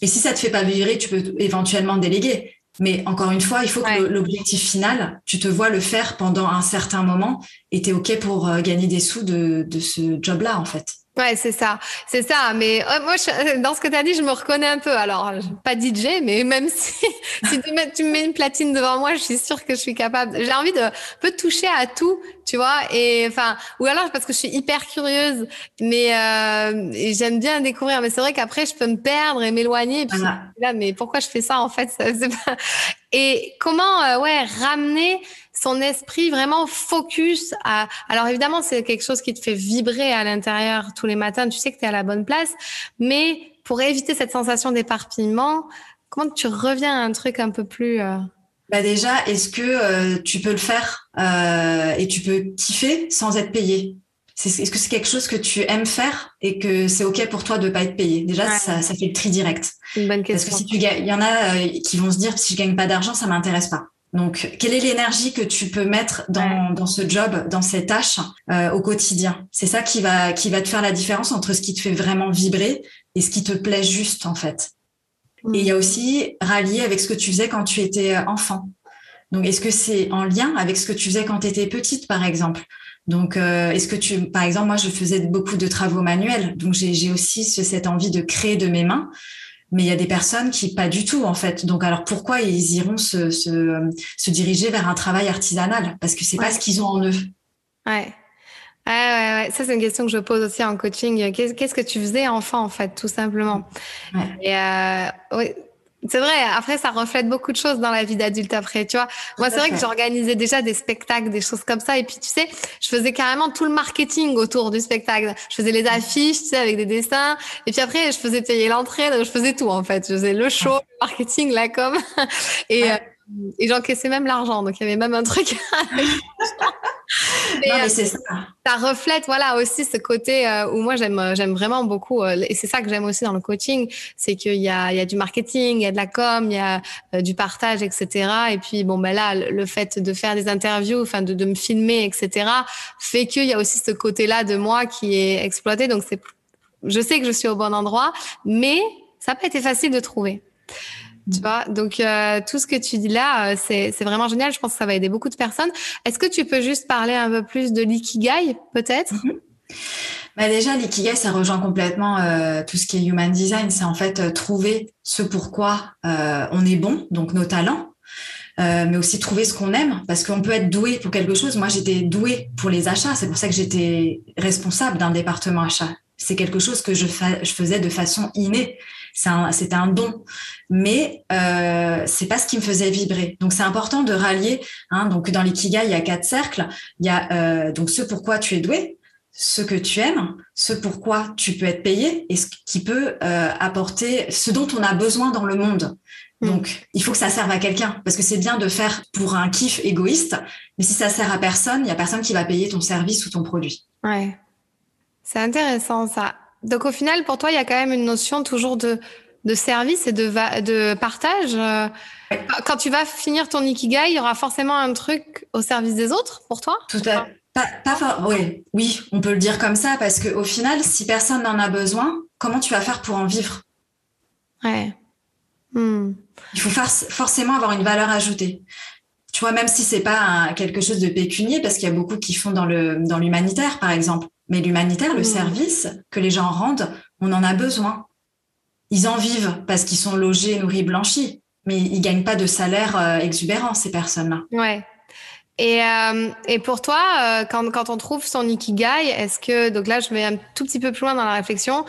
[0.01, 2.55] Et si ça te fait pas vibrer, tu peux éventuellement déléguer.
[2.81, 6.47] Mais encore une fois, il faut que l'objectif final, tu te vois le faire pendant
[6.47, 10.19] un certain moment et tu es OK pour euh, gagner des sous de, de ce
[10.23, 10.87] job-là, en fait.
[11.19, 12.53] Ouais, c'est ça, c'est ça.
[12.55, 13.17] Mais euh, moi,
[13.59, 14.93] dans ce que tu as dit, je me reconnais un peu.
[14.97, 15.33] Alors,
[15.65, 17.07] pas DJ, mais même si,
[17.45, 19.81] si tu, mets, tu me mets une platine devant moi, je suis sûre que je
[19.81, 20.39] suis capable.
[20.45, 20.81] J'ai envie de
[21.21, 22.79] peu toucher à tout, tu vois.
[22.93, 25.49] Et enfin, ou alors parce que je suis hyper curieuse,
[25.81, 28.01] mais euh, j'aime bien découvrir.
[28.01, 30.03] Mais c'est vrai qu'après, je peux me perdre et m'éloigner.
[30.03, 31.91] Et puis là, mais pourquoi je fais ça en fait?
[31.99, 32.57] Pas...
[33.11, 35.21] Et comment, euh, ouais, ramener
[35.61, 37.89] son esprit vraiment focus à.
[38.09, 41.49] Alors évidemment, c'est quelque chose qui te fait vibrer à l'intérieur tous les matins.
[41.49, 42.51] Tu sais que tu es à la bonne place,
[42.99, 45.69] mais pour éviter cette sensation d'éparpillement,
[46.09, 48.01] comment tu reviens à un truc un peu plus.
[48.01, 48.19] Euh...
[48.71, 53.37] Bah déjà, est-ce que euh, tu peux le faire euh, et tu peux kiffer sans
[53.37, 53.97] être payé?
[54.45, 57.59] Est-ce que c'est quelque chose que tu aimes faire et que c'est ok pour toi
[57.59, 58.23] de pas être payé?
[58.23, 59.73] Déjà, ça, ça, fait le tri direct.
[59.97, 60.51] Une bonne question.
[60.51, 62.59] Parce que si tu il y en a euh, qui vont se dire si je
[62.59, 63.89] gagne pas d'argent, ça m'intéresse pas.
[64.15, 68.21] Donc, quelle est l'énergie que tu peux mettre dans, dans ce job, dans ces tâches
[68.51, 69.47] euh, au quotidien?
[69.53, 71.93] C'est ça qui va qui va te faire la différence entre ce qui te fait
[71.93, 72.83] vraiment vibrer
[73.15, 74.71] et ce qui te plaît juste en fait.
[75.55, 78.25] Et il y a aussi rallier avec ce que tu faisais quand tu étais euh,
[78.27, 78.71] enfant.
[79.31, 82.09] Donc, est-ce que c'est en lien avec ce que tu faisais quand tu étais petite,
[82.09, 82.63] par exemple?
[83.07, 86.75] Donc, euh, est-ce que tu, par exemple, moi, je faisais beaucoup de travaux manuels, donc
[86.75, 89.11] j'ai aussi cette envie de créer de mes mains.
[89.71, 91.67] Mais il y a des personnes qui pas du tout en fait.
[91.67, 95.97] Donc alors pourquoi ils iront se, se, se diriger vers un travail artisanal?
[96.01, 97.15] Parce que c'est pas ce qu'ils ont en eux.
[97.87, 98.15] Ouais.
[98.87, 99.51] Ouais, ouais, ouais.
[99.53, 101.31] Ça, c'est une question que je pose aussi en coaching.
[101.33, 103.69] Qu'est-ce que tu faisais enfant, en fait, tout simplement?
[104.15, 104.39] Ouais.
[104.41, 105.53] Et euh, oui,
[106.07, 106.35] c'est vrai.
[106.57, 109.09] Après, ça reflète beaucoup de choses dans la vie d'adulte après, tu vois.
[109.39, 111.99] Moi, c'est vrai que j'organisais déjà des spectacles, des choses comme ça.
[111.99, 112.49] Et puis, tu sais,
[112.81, 115.35] je faisais carrément tout le marketing autour du spectacle.
[115.51, 117.37] Je faisais les affiches, tu sais, avec des dessins.
[117.67, 119.11] Et puis après, je faisais payer l'entrée.
[119.19, 120.07] Je faisais tout, en fait.
[120.09, 121.97] Je faisais le show, le marketing, la com.
[122.69, 122.97] Et, euh,
[123.59, 124.63] et j'encaissais même l'argent.
[124.63, 125.57] Donc, il y avait même un truc.
[127.67, 128.19] non, mais c'est ça.
[128.67, 132.45] Ça reflète, voilà, aussi ce côté euh, où moi j'aime, euh, j'aime vraiment beaucoup, euh,
[132.49, 135.01] et c'est ça que j'aime aussi dans le coaching, c'est qu'il y a, il y
[135.01, 136.83] a du marketing, il y a de la com, il y a
[137.23, 138.31] du partage, etc.
[138.51, 141.55] Et puis bon, ben là, le fait de faire des interviews, enfin de, de me
[141.55, 142.51] filmer, etc.
[142.99, 145.89] fait qu'il y a aussi ce côté-là de moi qui est exploité.
[145.89, 146.21] Donc c'est,
[146.83, 148.13] je sais que je suis au bon endroit,
[148.45, 148.81] mais
[149.19, 150.43] ça n'a pas été facile de trouver.
[151.31, 154.53] Tu vois, donc euh, tout ce que tu dis là, euh, c'est, c'est vraiment génial.
[154.53, 155.71] Je pense que ça va aider beaucoup de personnes.
[156.05, 159.13] Est-ce que tu peux juste parler un peu plus de l'ikigai, peut-être?
[159.13, 159.37] Mm-hmm.
[160.37, 163.71] bah Déjà, l'ikigai, ça rejoint complètement euh, tout ce qui est human design.
[163.71, 167.93] C'est en fait trouver ce pourquoi on est bon, donc nos talents,
[168.57, 171.57] mais aussi trouver ce qu'on aime, parce qu'on peut être doué pour quelque chose.
[171.57, 173.15] Moi, j'étais douée pour les achats.
[173.15, 175.91] C'est pour ça que j'étais responsable d'un département achat.
[176.17, 178.79] C'est quelque chose que je, fa- je faisais de façon innée
[179.51, 180.25] c'était un, don,
[180.71, 183.37] mais euh, c'est pas ce qui me faisait vibrer.
[183.41, 184.61] Donc c'est important de rallier.
[184.91, 186.69] Hein, donc dans l'ikigai, il y a quatre cercles.
[187.01, 188.99] Il y a euh, donc ce pourquoi tu es doué,
[189.33, 193.51] ce que tu aimes, ce pourquoi tu peux être payé et ce qui peut euh,
[193.59, 195.97] apporter ce dont on a besoin dans le monde.
[196.41, 196.47] Mm.
[196.47, 199.35] Donc, il faut que ça serve à quelqu'un parce que c'est bien de faire pour
[199.35, 200.37] un kiff égoïste,
[200.77, 203.27] mais si ça sert à personne, il y a personne qui va payer ton service
[203.27, 203.85] ou ton produit.
[204.05, 204.39] Ouais.
[205.25, 206.35] C'est intéressant ça.
[206.63, 208.99] Donc au final, pour toi, il y a quand même une notion toujours de,
[209.45, 210.29] de service et de,
[210.61, 211.57] de partage.
[212.65, 216.13] Quand tu vas finir ton ikigai, il y aura forcément un truc au service des
[216.13, 216.79] autres pour toi?
[216.89, 217.41] Tout à fait.
[217.55, 221.43] Pas, pas, oui, oui, on peut le dire comme ça parce qu'au final, si personne
[221.43, 223.63] n'en a besoin, comment tu vas faire pour en vivre?
[224.63, 224.95] Ouais.
[225.73, 226.13] Hmm.
[226.55, 228.63] Il faut forcément avoir une valeur ajoutée.
[229.33, 232.17] Tu vois, même si c'est pas quelque chose de pécunier, parce qu'il y a beaucoup
[232.17, 234.29] qui font dans le dans l'humanitaire, par exemple.
[234.49, 235.25] Mais l'humanitaire, le mmh.
[235.25, 238.07] service que les gens rendent, on en a besoin.
[238.91, 242.97] Ils en vivent parce qu'ils sont logés, nourris, blanchis, mais ils gagnent pas de salaire
[242.97, 244.43] euh, exubérant ces personnes-là.
[244.51, 244.85] Ouais.
[245.59, 249.89] Et, euh, et pour toi, euh, quand, quand on trouve son ikigai, est-ce que donc
[249.89, 251.85] là je vais un tout petit peu plus loin dans la réflexion,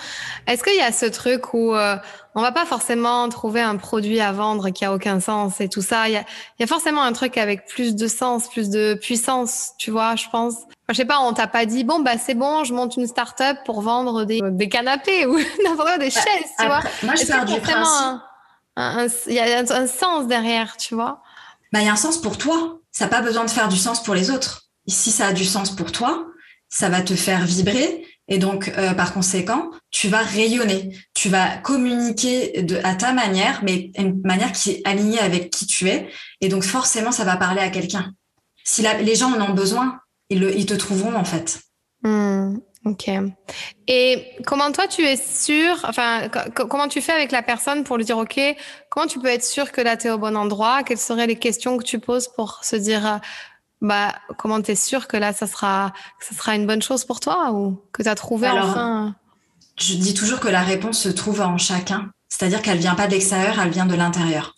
[0.47, 1.95] est-ce qu'il y a ce truc où euh,
[2.34, 5.84] on va pas forcément trouver un produit à vendre qui a aucun sens et tout
[5.84, 6.10] ça?
[6.10, 6.21] Il y a,
[6.58, 10.15] il y a forcément un truc avec plus de sens, plus de puissance, tu vois,
[10.15, 10.55] je pense.
[10.55, 13.05] Enfin, je sais pas, on t'a pas dit bon bah c'est bon, je monte une
[13.05, 16.23] start-up pour vendre des, des canapés ou n'importe quoi, des chaises,
[16.60, 16.82] tu vois.
[17.03, 18.19] Moi je du principe.
[19.27, 21.21] Il y a un, un sens derrière, tu vois?
[21.71, 23.77] Bah il y a un sens pour toi ça n'a pas besoin de faire du
[23.77, 24.63] sens pour les autres.
[24.85, 26.27] Si ça a du sens pour toi,
[26.67, 31.55] ça va te faire vibrer et donc euh, par conséquent, tu vas rayonner, tu vas
[31.59, 36.09] communiquer à ta manière, mais une manière qui est alignée avec qui tu es.
[36.41, 38.12] Et donc forcément, ça va parler à quelqu'un.
[38.65, 41.62] Si les gens en ont besoin, ils, le, te trouveront en fait.
[42.03, 43.09] Hmm, ok.
[43.87, 48.05] Et comment toi tu es sûr, enfin comment tu fais avec la personne pour lui
[48.05, 48.39] dire ok,
[48.89, 50.83] comment tu peux être sûr que là tu es au bon endroit?
[50.83, 53.17] Quelles seraient les questions que tu poses pour se dire euh,
[53.81, 57.05] bah comment tu es sûr que là ça sera que ça sera une bonne chose
[57.05, 59.15] pour toi ou que tu as trouvé Alors, enfin?
[59.77, 63.11] Je dis toujours que la réponse se trouve en chacun, c'est-à-dire qu'elle vient pas de
[63.11, 64.55] l'extérieur, elle vient de l'intérieur.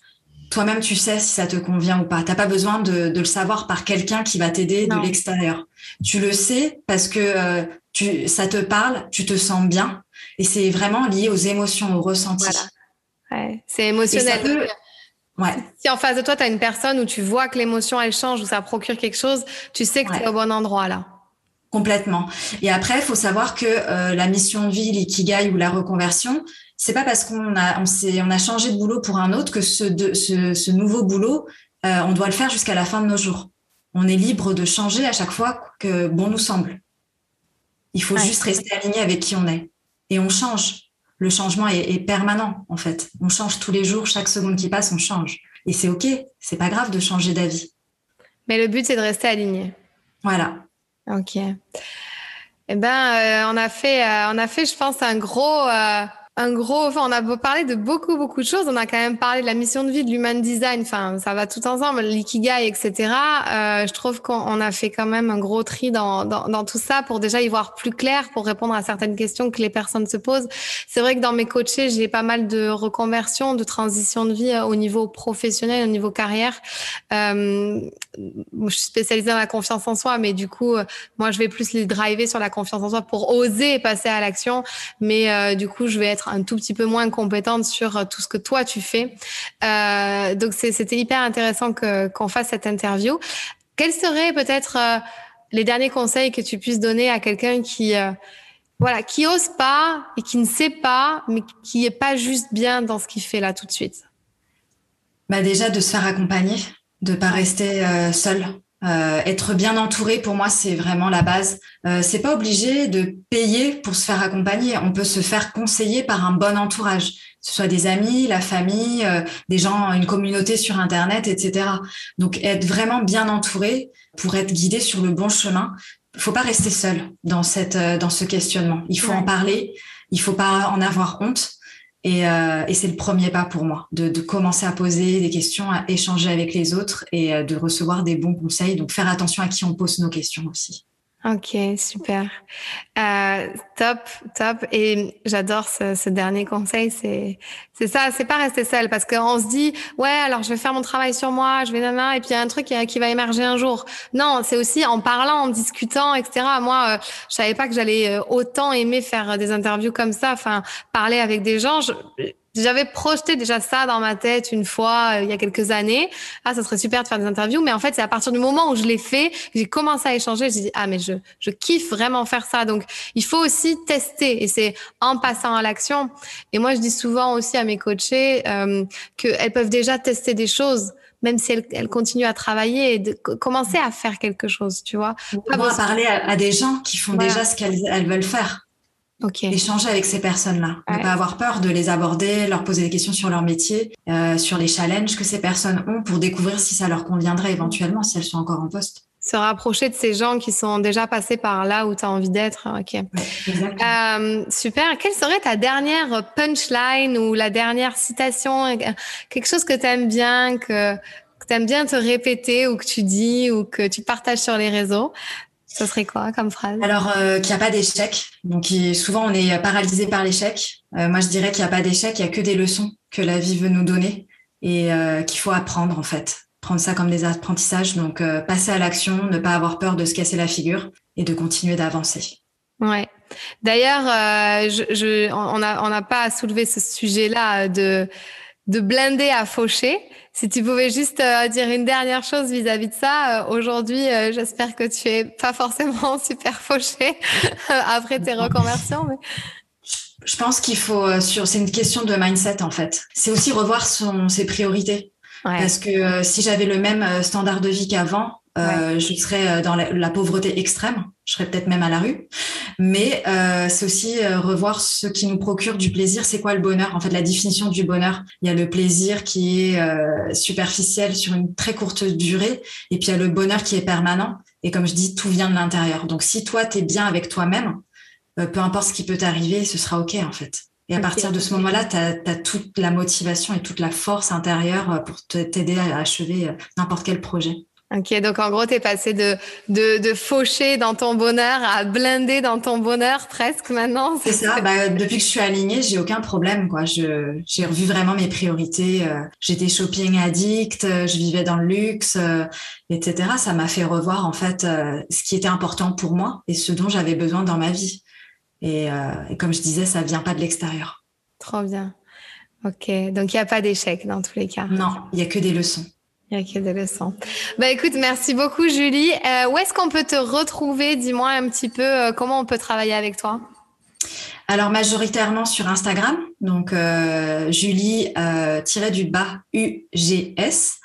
[0.52, 2.24] Toi-même, tu sais si ça te convient ou pas.
[2.24, 5.66] T'as pas besoin de, de, le savoir par quelqu'un qui va t'aider de l'extérieur.
[6.04, 10.04] Tu le sais parce que euh, tu, ça te parle, tu te sens bien,
[10.38, 12.46] et c'est vraiment lié aux émotions, aux ressentis.
[13.30, 13.50] Voilà.
[13.50, 14.42] Ouais, c'est émotionnel.
[14.42, 14.68] Peut...
[15.38, 15.56] Ouais.
[15.80, 18.14] Si en face de toi, tu as une personne où tu vois que l'émotion, elle
[18.14, 20.18] change, ou ça procure quelque chose, tu sais que ouais.
[20.18, 21.06] tu es au bon endroit là.
[21.70, 22.28] Complètement.
[22.62, 26.44] Et après, il faut savoir que euh, la mission de vie, l'ikigai ou la reconversion,
[26.84, 29.62] c'est pas parce qu'on a, on, on a changé de boulot pour un autre que
[29.62, 31.48] ce, de, ce, ce nouveau boulot,
[31.86, 33.52] euh, on doit le faire jusqu'à la fin de nos jours.
[33.94, 36.82] On est libre de changer à chaque fois que bon nous semble.
[37.94, 38.26] Il faut ouais.
[38.26, 39.70] juste rester aligné avec qui on est.
[40.10, 40.90] Et on change.
[41.20, 43.12] Le changement est, est, permanent, en fait.
[43.22, 45.38] On change tous les jours, chaque seconde qui passe, on change.
[45.68, 46.08] Et c'est OK.
[46.40, 47.76] C'est pas grave de changer d'avis.
[48.48, 49.76] Mais le but, c'est de rester aligné.
[50.24, 50.56] Voilà.
[51.08, 51.36] Ok.
[51.36, 55.68] Eh ben, euh, on a fait, euh, on a fait, je pense, un gros,
[56.38, 56.86] un gros.
[56.86, 58.66] Enfin, on a parlé de beaucoup, beaucoup de choses.
[58.68, 60.82] On a quand même parlé de la mission de vie, de l'human design.
[60.82, 62.94] Enfin, ça va tout ensemble, l'ikigai, etc.
[63.50, 66.78] Euh, je trouve qu'on a fait quand même un gros tri dans, dans, dans, tout
[66.78, 70.08] ça pour déjà y voir plus clair, pour répondre à certaines questions que les personnes
[70.08, 70.48] se posent.
[70.88, 74.58] C'est vrai que dans mes coachés, j'ai pas mal de reconversions, de transition de vie
[74.60, 76.54] au niveau professionnel, au niveau carrière.
[77.12, 77.82] Euh,
[78.18, 80.76] je suis spécialisée dans la confiance en soi, mais du coup,
[81.18, 84.22] moi, je vais plus les driver sur la confiance en soi pour oser passer à
[84.22, 84.64] l'action.
[85.00, 88.22] Mais euh, du coup, je vais être un tout petit peu moins compétente sur tout
[88.22, 89.16] ce que toi tu fais.
[89.64, 93.20] Euh, donc c'était hyper intéressant qu'on fasse cette interview.
[93.76, 95.00] Quels seraient peut-être euh,
[95.52, 98.12] les derniers conseils que tu puisses donner à quelqu'un qui euh,
[98.80, 102.82] voilà, qui ose pas et qui ne sait pas, mais qui est pas juste bien
[102.82, 104.04] dans ce qu'il fait là tout de suite?
[105.30, 106.58] Bah déjà de se faire accompagner,
[107.02, 108.46] de pas rester euh, seul.
[108.84, 111.60] Euh, être bien entouré, pour moi, c'est vraiment la base.
[111.86, 114.78] Euh, c'est pas obligé de payer pour se faire accompagner.
[114.78, 118.42] On peut se faire conseiller par un bon entourage, que ce soit des amis, la
[118.42, 121.70] famille, euh, des gens, une communauté sur Internet, etc.
[122.18, 125.74] Donc, être vraiment bien entouré pour être guidé sur le bon chemin.
[126.16, 128.82] Il faut pas rester seul dans cette euh, dans ce questionnement.
[128.90, 129.18] Il faut ouais.
[129.18, 129.74] en parler.
[130.12, 131.52] Il faut pas en avoir honte.
[132.04, 135.30] Et, euh, et c'est le premier pas pour moi, de, de, commencer à poser des
[135.30, 138.76] questions, à échanger avec les autres et euh, de recevoir des bons conseils.
[138.76, 140.86] Donc faire attention à qui on pose nos questions aussi.
[141.24, 142.32] Ok, super.
[142.98, 144.00] Euh, top,
[144.36, 144.66] top.
[144.72, 146.90] Et j'adore ce, dernier conseil.
[146.90, 147.38] C'est,
[147.74, 148.10] c'est ça.
[148.12, 151.14] C'est pas rester seul parce qu'on se dit, ouais, alors je vais faire mon travail
[151.14, 153.10] sur moi, je vais nana, et puis il y a un truc qui, qui, va
[153.10, 153.86] émerger un jour.
[154.14, 156.44] Non, c'est aussi en parlant, en discutant, etc.
[156.60, 156.98] Moi, euh,
[157.30, 160.34] je savais pas que j'allais euh, autant aimer faire des interviews comme ça.
[160.34, 161.82] Enfin, parler avec des gens.
[162.56, 166.10] J'avais projeté déjà ça dans ma tête une fois euh, il y a quelques années.
[166.44, 168.40] Ah, ça serait super de faire des interviews, mais en fait, c'est à partir du
[168.40, 171.50] moment où je l'ai fait, j'ai commencé à échanger, j'ai dit ah mais je je
[171.50, 172.66] kiffe vraiment faire ça.
[172.66, 172.84] Donc
[173.16, 176.10] il faut aussi tester et c'est en passant à l'action.
[176.52, 178.84] Et moi, je dis souvent aussi à mes coachés euh,
[179.18, 183.14] qu'elles peuvent déjà tester des choses même si elles, elles continuent à travailler et de
[183.14, 185.16] commencer à faire quelque chose, tu vois.
[185.48, 185.76] Pas besoin...
[185.76, 187.30] parler à, à, des gens qui font voilà.
[187.30, 188.68] déjà ce qu'elles elles veulent faire.
[189.24, 189.48] Okay.
[189.54, 190.78] Échanger avec ces personnes-là.
[190.88, 190.98] Ouais.
[190.98, 194.38] Ne pas avoir peur de les aborder, leur poser des questions sur leur métier, euh,
[194.38, 198.18] sur les challenges que ces personnes ont pour découvrir si ça leur conviendrait éventuellement, si
[198.18, 199.06] elles sont encore en poste.
[199.20, 202.32] Se rapprocher de ces gens qui sont déjà passés par là où tu as envie
[202.32, 202.68] d'être.
[202.80, 202.94] Ok.
[202.94, 203.06] Ouais,
[203.86, 204.98] euh, super.
[204.98, 208.76] Quelle serait ta dernière punchline ou la dernière citation
[209.30, 212.86] Quelque chose que tu aimes bien, que, que tu aimes bien te répéter ou que
[212.86, 215.14] tu dis ou que tu partages sur les réseaux
[215.74, 216.78] ce serait quoi comme phrase?
[216.82, 218.26] Alors, euh, qu'il n'y a pas d'échec.
[218.44, 220.84] Donc, souvent, on est paralysé par l'échec.
[220.98, 222.92] Euh, moi, je dirais qu'il n'y a pas d'échec, il n'y a que des leçons
[223.10, 224.28] que la vie veut nous donner
[224.62, 226.42] et euh, qu'il faut apprendre, en fait.
[226.60, 227.96] prendre ça comme des apprentissages.
[227.96, 231.34] Donc, passer à l'action, ne pas avoir peur de se casser la figure et de
[231.34, 232.40] continuer d'avancer.
[232.80, 233.08] Ouais.
[233.64, 234.04] D'ailleurs,
[234.70, 238.10] je, je, on n'a on pas soulevé ce sujet-là de,
[238.68, 240.00] de blinder à faucher.
[240.34, 244.32] Si tu pouvais juste euh, dire une dernière chose vis-à-vis de ça, euh, aujourd'hui, euh,
[244.32, 247.18] j'espère que tu es pas forcément super fauché
[247.70, 249.06] après tes reconversions.
[249.10, 249.16] Mais...
[250.24, 253.04] Je pense qu'il faut, sur, c'est une question de mindset en fait.
[253.14, 255.14] C'est aussi revoir son, ses priorités.
[255.44, 260.60] Parce que si j'avais le même standard de vie qu'avant, je serais dans la, pauvreté
[260.60, 262.28] extrême, je serais peut-être même à la rue.
[262.78, 266.26] Mais euh, c'est aussi euh, revoir ce qui nous procure du plaisir.
[266.26, 266.94] C'est quoi le bonheur?
[266.94, 271.16] En fait, la définition du bonheur, il y a le plaisir qui est euh, superficiel
[271.16, 274.40] sur une très courte durée, et puis il y a le bonheur qui est permanent.
[274.62, 276.06] Et comme je dis, tout vient de l'intérieur.
[276.06, 277.82] Donc si toi, tu es bien avec toi-même,
[278.36, 280.64] peu importe ce qui peut t'arriver, ce sera OK en fait.
[280.90, 283.92] Et à partir de ce moment-là, tu as, as, toute la motivation et toute la
[283.92, 287.56] force intérieure pour t'aider à achever n'importe quel projet.
[287.94, 289.36] Ok, donc en gros, tu es passé de,
[289.68, 294.18] de, de, faucher dans ton bonheur à blinder dans ton bonheur presque maintenant.
[294.24, 296.70] C'est ça, bah, depuis que je suis alignée, j'ai aucun problème.
[296.70, 296.86] quoi.
[296.86, 299.06] J'ai revu vraiment mes priorités.
[299.06, 302.46] Euh, j'étais shopping addict, euh, je vivais dans le luxe, euh,
[302.90, 303.32] etc.
[303.38, 306.88] Ça m'a fait revoir en fait ce qui était important pour moi et ce dont
[306.88, 308.04] j'avais besoin dans ma vie.
[308.62, 308.86] Et,
[309.30, 311.04] et comme je disais, ça vient pas de l'extérieur.
[311.40, 311.94] Trop bien.
[312.64, 314.68] Ok, donc il n'y a pas d'échec dans tous les cas.
[314.70, 315.84] Non, il y a que des leçons.
[316.32, 317.14] Il y a que des leçons.
[317.60, 319.12] Bah écoute, merci beaucoup Julie.
[319.12, 320.96] Euh, où est-ce qu'on peut te retrouver?
[320.96, 323.42] Dis-moi un petit peu euh, comment on peut travailler avec toi?
[324.48, 330.81] Alors majoritairement sur Instagram, donc euh, Julie euh, du bas UGS.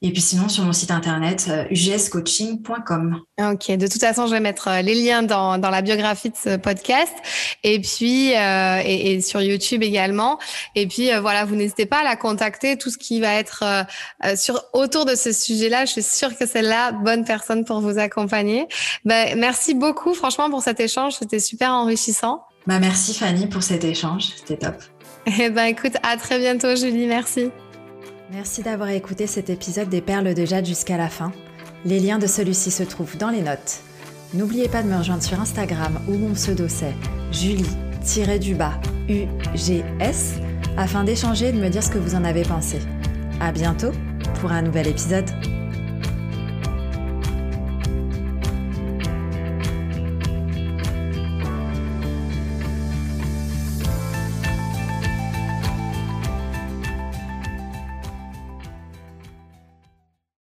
[0.00, 3.20] Et puis sinon, sur mon site internet, euh, ugscoaching.com.
[3.40, 6.36] Ok, de toute façon, je vais mettre euh, les liens dans, dans la biographie de
[6.36, 7.12] ce podcast
[7.64, 10.38] et puis euh, et, et, sur YouTube également.
[10.76, 12.78] Et puis voilà, vous n'hésitez pas à la contacter.
[12.78, 13.64] Tout ce qui va être
[14.36, 17.98] sur autour de ce sujet-là, je suis sûre que c'est la bonne personne pour vous
[17.98, 18.66] accompagner.
[19.04, 21.14] Ben, merci beaucoup, franchement, pour cet échange.
[21.18, 22.44] C'était super enrichissant.
[22.66, 24.28] Bah, merci Fanny pour cet échange.
[24.36, 24.76] C'était top.
[25.26, 27.06] Eh ben, écoute, à très bientôt, Julie.
[27.06, 27.50] Merci.
[28.30, 31.32] Merci d'avoir écouté cet épisode des Perles de Jade jusqu'à la fin.
[31.86, 33.80] Les liens de celui-ci se trouvent dans les notes.
[34.34, 36.94] N'oubliez pas de me rejoindre sur Instagram où mon pseudo c'est
[37.32, 38.74] Julie-du-bas
[39.08, 40.42] UGS
[40.76, 42.80] afin d'échanger et de me dire ce que vous en avez pensé.
[43.40, 43.92] À bientôt
[44.40, 45.30] pour un nouvel épisode.